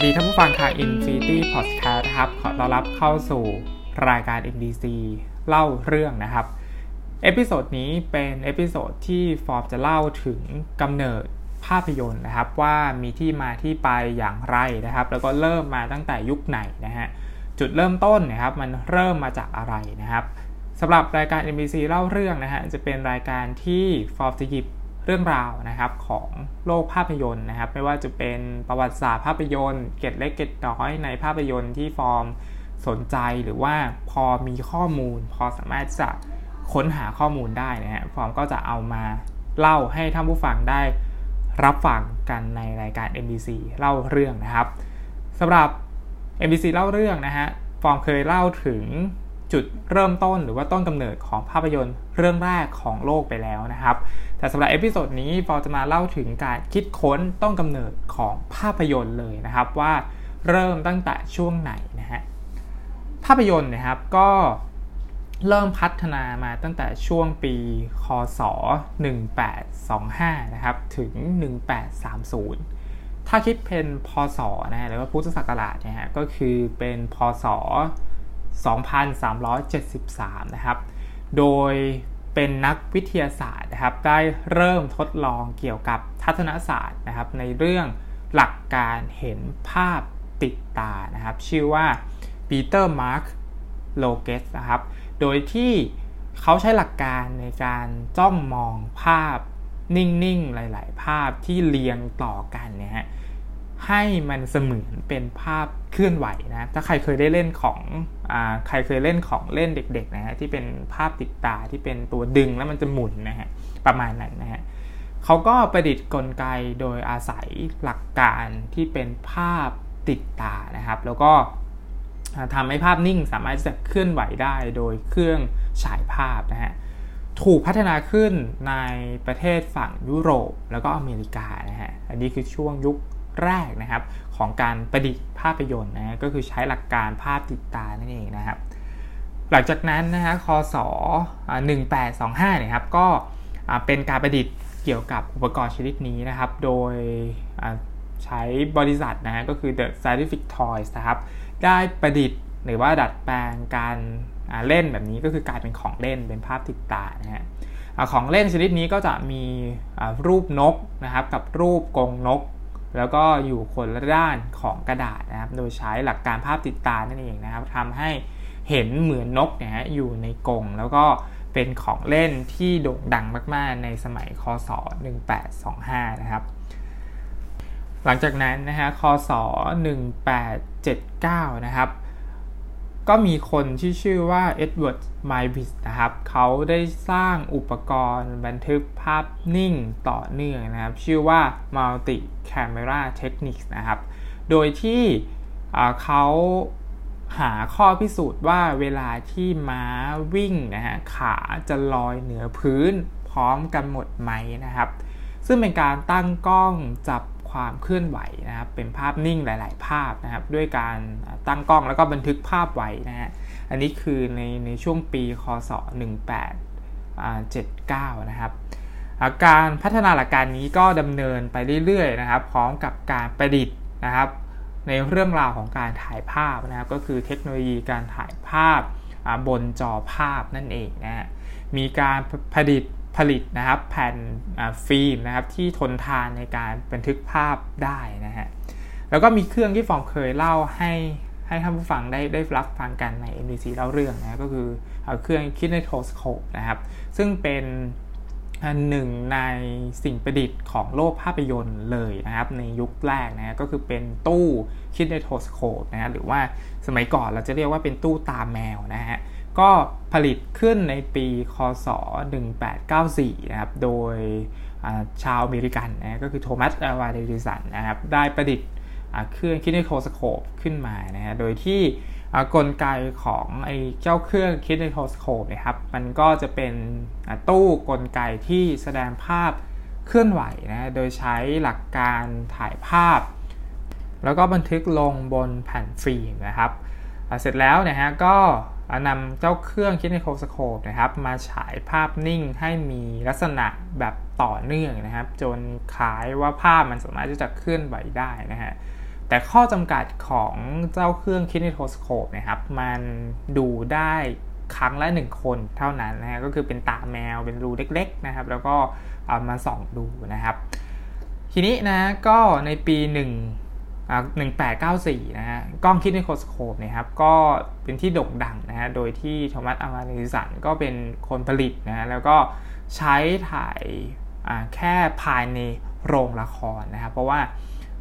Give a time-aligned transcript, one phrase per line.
[0.00, 3.44] วัสดีท่านผู้ฟังทาง Infinity Podcast นะครับ ขอต้อนรับเข้าสู่
[4.08, 4.84] รายการ MDC
[5.48, 6.46] เล่าเรื่องนะครับ
[7.22, 10.40] episode นี้เป็น episode ที่ฟอร์มจะเล่าถึง
[10.80, 11.24] กำเนิด
[11.66, 13.88] ภาพยนตร์นะครับ ว่ามีที่มาที่ไป
[14.18, 14.56] อย่างไร
[14.86, 17.06] นะครับ แล้วก็เริ่มมาตั้งแต่ยุคไหนนะฮะ
[17.58, 20.24] จุดเริ่มต้นนะครับ มันเริ่มมาจากอะไรนะครับ
[20.80, 23.84] สำหรับรายการ MDC เล่าเรื่องนะฮะ จะเป็นรายการที่
[24.16, 24.66] ฟอร์มจะหยิบ
[25.08, 26.28] เรื่องราวนะครับของ
[26.66, 32.24] โลกภาพยนตร์นะครับ ไม่ว่าจะเป็นประวัติศาสตร์ภาพยนตร์ เกร็ดเล็กเกร็ดน้อยในภาพยนตร์ที่ฟอร์ม
[32.86, 33.74] สนใจหรือว่า
[34.10, 36.10] พอมีข้อมูล พอสามารถจะ
[36.72, 39.04] ค้นหาข้อมูลได้นะฮะฟอร์มก็จะเอามา
[39.60, 40.82] เล่าให้ท่านผู้ฟังได้
[41.64, 44.66] รับฟังกันในรายการ MBC เล่าเรื่องนะครับ
[45.40, 45.68] สำหรับ
[46.46, 47.46] MBC เล่าเรื่องนะฮะ
[47.82, 48.84] ฟอร์มเคยเล่าถึง
[49.52, 53.96] จุดเริ่มต้นหรือว่าต้นกำเนิดของภาพยนตร์เรื่องแรกของโลกไปแล้วนะครับ
[54.38, 59.92] แต่สำหรับ episode นี้ฟอร์มจะมาเล่าถึงการคิดค้นต้นกำเนิดของภาพยนตร์เลยนะครับว่า
[60.48, 62.22] เริ่มตั้งแต่ช่วงไหนนะฮะ
[63.24, 64.30] ภาพยนตร์นะครับก็
[65.48, 67.54] เริ่มพัฒนามาตั้งแต่ช่วงปี
[68.02, 68.04] ค
[68.38, 68.40] ศ
[69.66, 71.12] 1825 นะครับ ถึง
[72.02, 74.38] 1830 ถ้าคิดเป็นพศ
[74.72, 77.46] นะฮะหรือว่าพุทธศักราชนะฮะก็คือเป็นพศ
[79.24, 80.78] 2373 นะครับ
[81.36, 81.74] โดย
[82.40, 84.18] เป็นนักวิทยาศาสตร์นะครับ ได้
[84.52, 87.86] เริ่มทดลองเกี่ยวกับทัศนศาสตร์นะครับ ในเรื่อง
[88.34, 90.00] หลักการเห็นภาพ
[90.42, 91.86] ติดตานะครับ ชื่อว่า
[92.48, 93.24] ปีเตอร์มาร์ค
[93.98, 94.82] โลเกสนะครับ
[95.20, 95.72] โดยที่
[96.40, 97.86] เขาใช้หลักการในการ
[98.18, 99.38] จ้องมองภาพ
[99.96, 103.06] นิ่ง ๆ หลาย ๆ ภาพที่เรียงต่อกันเนี่ยฮะ
[103.86, 107.80] ให้มันเสมือนเป็นภาพ เคลื่อนไหวนะถ้าใครเคยได้เล่นของ
[108.32, 108.34] อ
[108.68, 113.48] ใครเคยเล่นของเล่นเด็กๆนะฮะที่เป็นภาพติดตาที่เป็นตัวดึงแล้วมันจะหมุนนะฮะ
[113.86, 114.60] ประมาณนั้นนะฮะ
[115.24, 116.44] เขาก็ประดิษฐ์กลไก
[116.80, 117.48] โดยอาศัย
[117.84, 119.70] หลักการที่เป็นภาพ
[120.08, 121.32] ติดตานะครับ แล้วก็
[122.54, 125.40] ทำให้ภาพนิ่งสามารถจะเคลื่อนไหวได้โดยเครื่อง
[125.82, 126.72] ฉายภาพนะฮะ
[127.42, 128.32] ถูกพัฒนาขึ้น
[128.68, 128.74] ใน
[129.26, 132.96] ประเทศฝั่งยุโรปแล้วก็อเมริกานะฮะ อันนี้คือช่วงยุค
[133.44, 134.02] แรกนะครับ
[134.38, 138.58] ของการประดิษฐ์ภาพยนตร์นะก็คือใช้หลักการภาพติดตานั่นเองนะครับ
[139.50, 140.76] หลังจากนั้นนะฮะคศ
[141.66, 143.06] 1825เนี่ยครับก็
[143.86, 144.54] เป็นการประดิษฐ์
[144.84, 146.94] เกี่ยวกับอุปกรณ์ชนิดนี้นะครับ โดย
[148.24, 148.42] ใช้
[148.78, 151.18] บริษัทนะก็คือ The Scientific Toys นะครับ
[151.64, 153.96] ได้ประดิษฐ์หรือว่าดัดแปลงการ
[154.68, 157.44] เล่นแบบนี้ก็คือกลายเป็นของเล่นเป็นภาพติดตานะฮะ
[158.12, 159.44] ของเล่นชนิดนี้ก็จะมี
[160.26, 162.40] รูปนกนะครับกับรูปกรงนก
[162.96, 168.10] แล้วก็อยู่คนละด้านของกระดาษนะครับ โดยใช้หลักการภาพติดตานั่นเองนะครับทำให้
[168.70, 171.04] เห็นเหมือนนกเนี่ยอยู่ในกรงแล้วก็
[171.54, 174.70] เป็นของเล่นที่โด่งดังมาก ๆ ในสมัยคศ
[175.46, 176.42] 1825 นะครับ
[178.04, 179.30] หลังจากนั้นนะฮะคศ
[181.48, 181.88] 1879 นะครับ
[183.08, 186.78] ก็มีคนที่ชื่อว่าเอ็ดเวิร์ดไมบิสนะครับ เขาได้
[187.10, 189.24] สร้างอุปกรณ์บันทึกภาพ
[189.56, 189.74] นิ่ง
[190.08, 191.40] ต่อเนื่องนะครับ ชื่อว่า
[191.76, 192.16] Multi
[192.50, 193.98] Camera Techniques นะครับ
[194.50, 195.02] โดยที่
[196.02, 196.26] เขา
[197.38, 199.84] หาข้อพิสูจน์ว่าเวลาที่ม้า
[200.34, 201.36] วิ่งนะฮะขา
[201.68, 202.92] จะลอยเหนือพื้น
[203.30, 204.30] พร้อมกันหมดไหม
[204.64, 204.88] นะครับ
[205.46, 206.74] ซึ่งเป็นการตั้งกล้อง
[207.08, 210.96] จับ ความเคลื่อนไหวนะครับเป็นภาพนิ่งหลาย ๆ ภาพนะครับด้วยการ
[211.48, 213.30] ตั้งกล้องแล้วก็บันทึกภาพไว้นะฮะ
[213.70, 215.70] อันนี้คือในในช่วงปีคศ
[218.16, 218.52] 1879 นะครับ
[219.46, 224.28] การพัฒนาหลักการนี้ก็ดำเนินไปเรื่อย ๆ นะครับ พร้อมกับการประดิษฐ์นะครับ
[224.88, 228.80] ในเรื่องราวของการถ่ายภาพนะครับ ก็คือเทคโนโลยีการถ่ายภาพ
[229.48, 231.26] บนจอภาพนั่นเองนะฮะ
[231.76, 232.18] มีการ
[232.54, 232.82] ผลิต
[233.18, 234.16] ผลิตนะครับแผ่น
[234.86, 238.48] ฟิล์มนะครับที่ทนทานในการบันทึกภาพได้นะฮะ
[239.10, 240.92] แล้วก็มีเครื่องที่ฟอร์มเคยเล่าให้
[241.48, 244.68] ให้ท่านผู้ฟังได้ได้รับฟังกันใน MDC เล่าเรื่องนะก็คือ
[245.22, 246.78] เครื่อง Kinetoscope นะครับ
[247.16, 247.64] ซึ่งเป็น
[248.90, 249.38] หนึ่งใน
[250.04, 254.46] สิ่งประดิษฐ์ของโลกภาพยนตร์เลยนะครับในยุคแรกนะก็คือเป็นตู้
[254.96, 256.40] Kinetoscope นะฮะหรือว่า
[256.86, 259.18] สมัยก่อนเราจะเรียกว่าเป็นตู้ตาแมวนะฮะ
[259.60, 259.70] ก็
[260.12, 261.56] ผลิตขึ้นในปีค
[261.86, 261.88] ศ
[262.68, 264.16] 1894 นะครับ โดย
[265.24, 268.70] ชาวอเมริกันนะก็คือโทมัส อัลวา เอดิสันนะครับ ได้ประดิษฐ์
[269.32, 271.80] เครื่อง Kinetoscope ขึ้นมานะฮะ โดยที่
[272.54, 272.86] กลไก
[273.24, 276.74] ของไอ้เจ้าเครื่อง Kinetoscope นะครับ มันก็จะเป็น
[277.48, 279.52] ตู้กลไกที่แสดงภาพ
[280.06, 282.24] เคลื่อนไหวนะ โดยใช้หลักการ
[282.56, 283.20] ถ่ายภาพ
[284.24, 286.70] แล้วก็บันทึกลงบนแผ่นฟิล์มนะครับ
[287.40, 288.36] เสร็จแล้วนะฮะก็
[289.06, 293.66] นำเจ้าเครื่อง Kinetoscope นะครับ มาฉายภาพนิ่งให้มีลักษณะ
[293.98, 295.58] แบบต่อเนื่องนะครับ จน
[295.94, 298.72] คล้ายว่าภาพมันสามารถที่จะเคลื่อนไหวได้นะฮะ
[299.28, 300.54] แต่ข้อจำกัดของ
[300.92, 303.00] เจ้าเครื่อง Kinetoscope นะครับมัน
[303.58, 304.14] ดูได้
[304.76, 308.76] ครั้งละหนึ่งคนเท่านั้นนะฮะก็คือเป็นตาแมวเป็นรูเล็กๆนะครับ แล้วก็
[309.26, 310.56] เอามาส่องดูนะครับ
[311.52, 311.98] ทีนี้นะ
[312.28, 313.67] ก็ในปี 1
[314.14, 317.34] 1894 นะฮะกล้อง Kinetoscope นะครับก็
[317.84, 320.94] เป็นที่โด่งดังนะฮะโดยที่โทมัส อัลวา เอดิสันก็เป็น
[321.28, 322.36] คนผลิตนะฮะแล้วก็
[322.96, 323.16] ใช้
[323.50, 323.82] ถ่าย
[324.74, 325.58] แค่ภายใน
[326.06, 327.40] โรงละครนะครับ เพราะว่า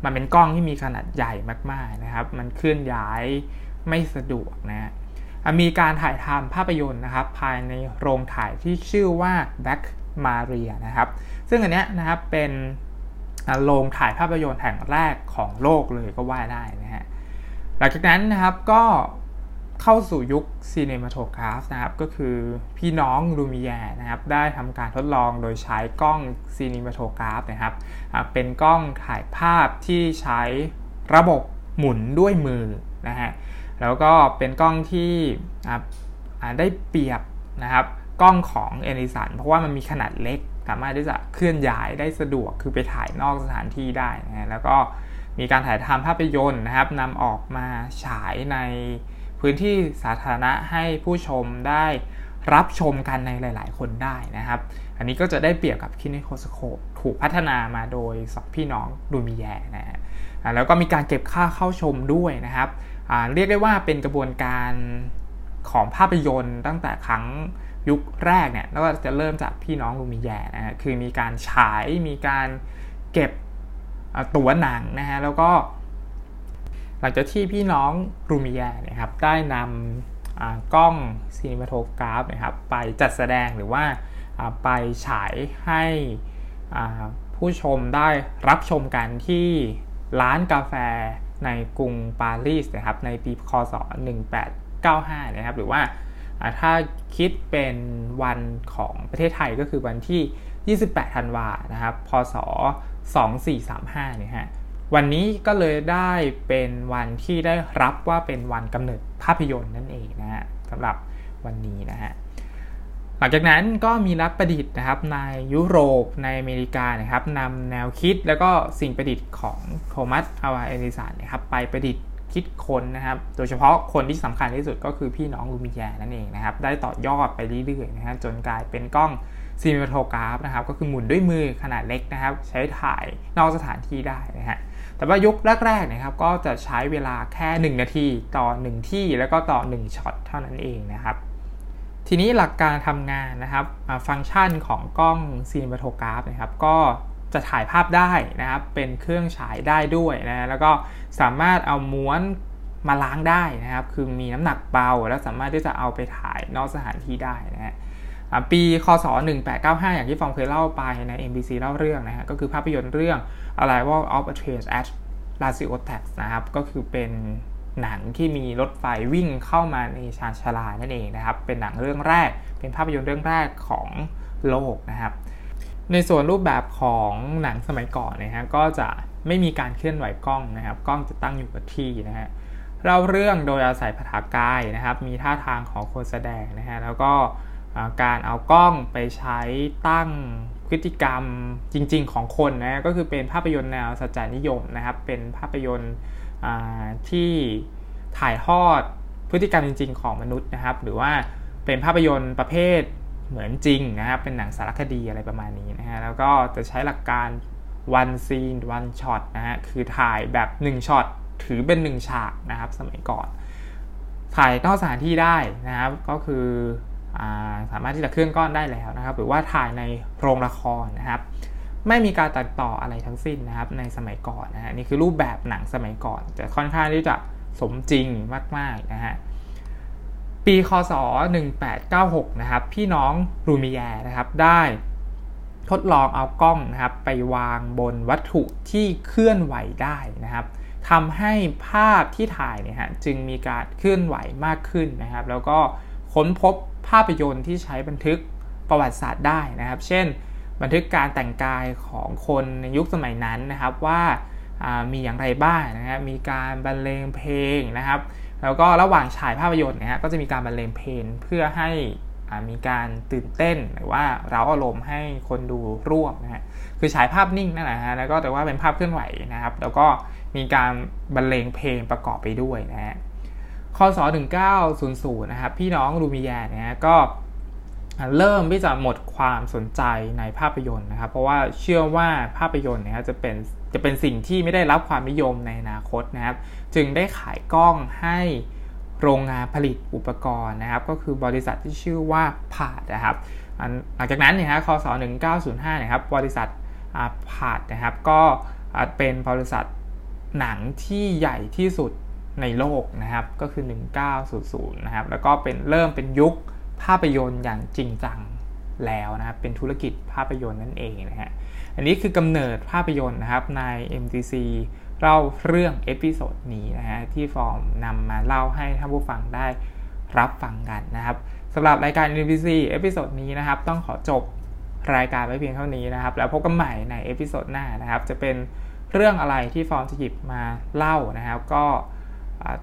[0.03, 1.33] มันเป็นกล้องที่มีขนาดใหญ่
[1.71, 3.23] มากๆนะครับ มันเคลื่อนย้าย
[3.89, 4.91] ไม่สะดวกนะ
[5.61, 9.33] มีการถ่ายทำภาพยนตร์นะครับ ภายในโรงถ่ายที่ชื่อว่า
[9.63, 9.83] Black
[10.25, 11.09] Maria นะครับ
[11.49, 12.51] ซึ่งอันเนี้ยนะครับเป็น
[13.63, 17.05] โรงถ่ายภาพยนตร์แห่งแรกของโลกเลยก็ว่าได้นะฮะ
[17.77, 18.83] หลังจากนั้นนะครับก็
[19.81, 22.35] เข้าสู่ยุคซีเนมาโทกราฟนะครับก็คือ
[22.77, 26.19] พี่น้องลูมิแยนะครับได้ทำการทดลองโดยใช้กล้อง
[26.55, 27.73] ซีเนมาโทกราฟนะครับ
[28.33, 30.41] เป็นกล้องถ่ายภาพที่ใช้
[31.15, 31.41] ระบบ
[31.77, 32.65] หมุนด้วยมือ
[33.07, 33.31] นะฮะ
[33.81, 35.13] แล้วก็เป็นกล้องที่
[36.59, 37.21] ได้เปรียบ
[37.63, 37.85] นะครับ
[38.21, 44.75] กล้องของเอนิสันเพราะว่ามันมีขนาดเล็ก สามารถที่จะเคลื่อนย้ายได้สะดวกคือไปถ่ายนอกสถานที่ได้นะแล้วก็
[45.39, 47.67] มีการถ่ายทำภาพยนตร์นะครับนำออกมา
[48.03, 48.57] ฉายใน
[49.39, 51.85] พื้นที่สาธารณะให้ผู้ชมได้
[52.53, 54.59] รับชมกันในหลาย ๆ คนได้นะครับ
[54.97, 59.97] อันนี้ก็จะได้เปรียบกับคินิโคสโคปถูกพัฒนามาโดยสองพี่น้องดูมีแยนะฮะ
[60.55, 62.69] แล้วก็มีการเก็บค่าเข้าชมด้วยนะครับ
[63.33, 64.71] เรียกได้ว่าเป็นกระบวนการ
[65.71, 67.25] ของภาพยนตร์ตั้งแต่ครั้ง
[67.89, 72.47] ยุคแรกเนี่ยแล้วก็จะเริ่มจากพี่น้องลูมิแยนะฮะคือมีการฉายมีการ
[73.13, 73.31] เก็บ
[74.35, 75.51] ตัวหนังนะฮะแล้วก็
[76.99, 77.91] หลังจากที่พี่น้อง
[78.29, 80.95] รูมิแยนะครับได้นำกล้อง
[81.35, 83.83] ซีนิมาโทกราฟนะครับไปจัดแสดงหรือว่า
[84.63, 84.69] ไป
[85.05, 85.33] ฉาย
[85.65, 85.83] ให้
[87.35, 88.09] ผู้ชมได้
[88.47, 89.49] รับชมกันที่
[90.21, 90.73] ร้านกาแฟ
[91.45, 93.73] ในกรุงปารีสนะครับในปีคศ
[94.55, 95.81] 1895 นะครับหรือว่า
[96.59, 96.71] ถ้า
[97.17, 97.75] คิดเป็น
[98.23, 98.39] วัน
[98.75, 102.35] ของประเทศไทยก็คือวันที่ 28 ธันวานะครับ พศ
[103.47, 104.47] 2435เนี่ยฮะ
[104.95, 106.11] วันนี้ก็เลยได้
[106.47, 110.95] เป็นวันที่ได้รับว่าเป็นวันกำเนิดภาพยนตร์นั่นเองนะฮะสำหรับ
[111.45, 112.13] วันนี้นะฮะ
[113.19, 115.17] หลังจากนั้นก็มีนักประดิษฐ์นะครับใน
[115.53, 118.49] ยุโรปในอเมริกานะครับนำแนวคิดแล้วก็
[118.79, 129.11] สิ่งประดิษฐ์ของโทมัสอาวาเอดิสันนะครับไปประดิษฐ์ คิดค้นนะครับ โดยเฉพาะคนที่สำคัญที่สุดก็คือพี่น้องลูมิแยร์ั่นเองนะครับ ได้ต่อยอดไปเรื่อยๆนะฮะจนกลายเป็นกล้อง
[129.61, 133.05] Cinematograph นะครับ ก็คือหมุนด้วยมือขนาดเล็กนะครับ ใช้ถ่าย
[133.37, 134.57] นอกสถานที่ได้นะฮะ
[134.97, 135.35] แต่ว่ายุค
[135.65, 138.07] แรกๆนะครับ ก็จะใช้เวลาแค่ 1 นาที
[138.37, 141.15] ต่อ 1 ที่แล้วก็ต่อ 1ช็อตเท่านั้นเองนะครับ
[142.07, 143.65] ทีนี้หลักการทำงานนะครับ
[144.07, 146.77] ฟังก์ชันของกล้อง Cinematograph นะครับ ก็
[147.33, 150.71] จะถ่ายภาพได้นะครับ เป็นเครื่องฉายได้ด้วยนะแล้วก็
[151.19, 152.21] สามารถเอาม้วน
[152.87, 157.75] มาล้างได้นะครับ คือมีน้ำหนักเบาแล้วสามารถที่จะเอาไปถ่ายนอกสถานที่ได้นะฮะ
[158.51, 159.05] ปีคศ
[159.51, 163.19] 1895 อย่างที่ฟองเคยเล่าไปใน MBC เล่าเรื่องนะฮะก็คือภาพยนตร์เรื่อง
[163.61, 164.87] Arrival of a Train at
[165.41, 167.11] l a s i o t a x นะครับ ก็คือเป็น
[167.81, 173.87] หนังที่มีรถไฟวิ่งเข้ามาในชานชาลานั่นเองนะครับ เป็นหนังเรื่องแรก เป็นภาพยนตร์เรื่องแรกของ
[174.49, 175.13] โลกนะครับ
[175.91, 178.87] ในส่วนรูปแบบของหนังสมัยก่อนนะฮะก็จะ
[179.27, 182.27] ไม่มีการเคลื่อนไหวกล้องนะครับ กล้องจะตั้งอยู่กับที่นะฮะ
[182.83, 187.11] เล่าเรื่องโดยอาศัยภาษากายนะครับ มีท่าทางของคนแสดงนะฮะแล้วก็
[188.03, 189.39] การเอากล้องไปใช้
[189.87, 190.09] ตั้ง
[190.67, 191.23] พฤติกรรม
[191.73, 195.93] จริง ๆ ของคนนะก็คือเป็นภาพยนตร์แนวสัจจานิยมนะครับ เป็นภาพยนตร์
[197.09, 197.31] ที่
[198.19, 198.81] ถ่ายทอด
[199.31, 201.11] พฤติกรรมจริง ๆ ของมนุษย์นะครับ หรือว่า
[201.65, 202.81] เป็นภาพยนตร์ประเภท
[203.29, 207.29] เหมือนจริงนะครับ เป็นหนังสารคดีอะไรประมาณนี้นะฮะ แล้วก็จะใช้หลักการ
[208.01, 211.05] one scene one shot นะฮะ คือถ่ายแบบ1ช็อต
[211.43, 213.27] ถือเป็น 1 ฉากนะครับ สมัยก่อน
[214.35, 216.45] ถ่ายนอกสถานที่ได้นะครับ ก็คือ
[217.19, 217.21] อ
[217.71, 219.83] สามารถที่จะเคลื่อนก้อนได้แล้วนะครับ หรือว่าถ่ายใน
[220.19, 221.21] โรงละครนะครับ
[221.87, 227.15] ไม่มีการตัดต่ออะไรทั้งสิ้นนะครับ ในสมัยก่อนนะฮะ นี่คือรูปแบบหนังสมัยก่อน จะค่อนข้างที่จะ
[227.59, 228.07] สมจริง
[228.57, 229.15] มากๆนะฮะ
[230.47, 230.93] ปีคศ
[231.67, 233.13] 1896 นะครับ พี่น้อง
[233.47, 234.61] รูมิแยนะครับ ได้
[235.69, 240.45] ทดลองเอากล้องนะครับ ไปวางบนวัตถุที่เคลื่อนไหวได้นะครับ
[240.89, 241.33] ทำให้
[241.67, 245.57] ภาพที่ถ่ายเนี่ยฮะจึงมีการเคลื่อนไหวมากขึ้นนะครับ แล้วก็
[246.13, 246.55] ค้นพบ
[246.87, 248.19] ภาพยนตร์ที่ใช้บันทึก
[248.69, 250.05] ประวัติศาสตร์ได้นะครับ เช่น
[250.61, 254.01] บันทึกการแต่งกายของคนในยุคสมัยนั้นนะครับว่า
[254.91, 257.99] มีอย่างไรบ้างนะครับมีการบรรเลงเพลงนะครับ
[258.43, 261.69] แล้วก็ระหว่างฉายภาพยนตร์นะฮะก็จะมีการบรรเลงเพลงเพื่อให้
[262.49, 266.43] มีการตื่นเต้นหรือว่าเราอารมณ์ให้คนดูร่วมนะฮะ
[266.79, 269.01] คือฉายภาพนิ่งนั่นแหละฮะแล้วก็แต่ว่าเป็นภาพเคลื่อนไหว
[269.33, 269.87] นะครับ แล้วก็
[270.35, 270.71] มีการ
[271.15, 272.95] บรรเลงเพลงประกอบไปด้วยนะฮะ
[273.77, 273.99] คศ
[274.65, 276.95] 1900นะครับพี่น้องรูมิแยาเนี่ยก็
[278.17, 279.81] เริ่มที่จะหมดความสนใจ
[280.19, 283.35] ในภาพยนตร์นะครับ เพราะว่าเชื่อว่าภาพยนตร์เนี่ยจะเป็น
[283.73, 286.35] จะเป็นสิ่งที่ไม่ได้รับความนิยมในอนาคตนะครับ
[286.75, 288.19] จึงได้ขายกล้องให้
[289.01, 293.15] โรงงานผลิตอุปกรณ์นะครับ ก็คือบริษัทที่ชื่อว่าพาดนะครับ
[293.95, 294.85] หลังจากนั้นเนี่ยฮะคศ
[295.33, 296.47] 1905นะครับบริษัท
[297.31, 298.21] พาดนะครับ ก็
[298.97, 299.65] เป็นบริษัท
[300.39, 301.91] หนังที่ใหญ่ที่สุด
[302.41, 303.63] ในโลกนะครับ ก็คือ
[304.23, 306.33] 1900 นะครับ แล้วก็เป็นเริ่มเป็นยุค
[306.83, 308.19] ภาพยนตร์อย่างจริงจัง
[308.85, 311.31] แล้วนะครับเป็นธุรกิจภาพยนตร์นั่นเองนะฮะ
[311.75, 313.63] อันนี้คือกำเนิดภาพยนตร์นะครับใน
[314.03, 314.33] MTC
[315.01, 319.47] เล่าเรื่องเอพิโซดนี้นะฮะที่ฟอร์มนำมาเล่าให้ท่านผู้ฟังได้
[320.17, 321.17] รับฟังกันนะครับ
[321.53, 324.23] สำหรับรายการ MTC เอพิโซดนี้นะครับต้องขอจบ
[324.95, 328.35] รายการไว้เพียงเท่านี้นะครับ แล้วพบกันใหม่ใน episode หน้านะครับ จะเป็น
[328.93, 330.41] เรื่องอะไรที่ฟอร์มจะหยิบมา
[330.75, 331.65] เล่านะครับ ก็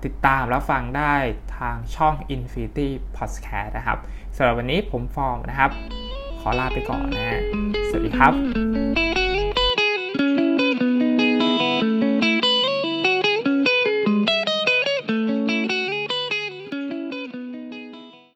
[0.05, 1.15] ติดตามรับฟังได้
[1.59, 3.99] ทางช่อง Infinity Podcast นะครับ
[4.37, 5.71] สำหรับวันนี้ผมฟอร์มนะครับ
[6.47, 7.41] ขอลาไปก่อนนะ
[7.89, 8.64] สวัสดีครับ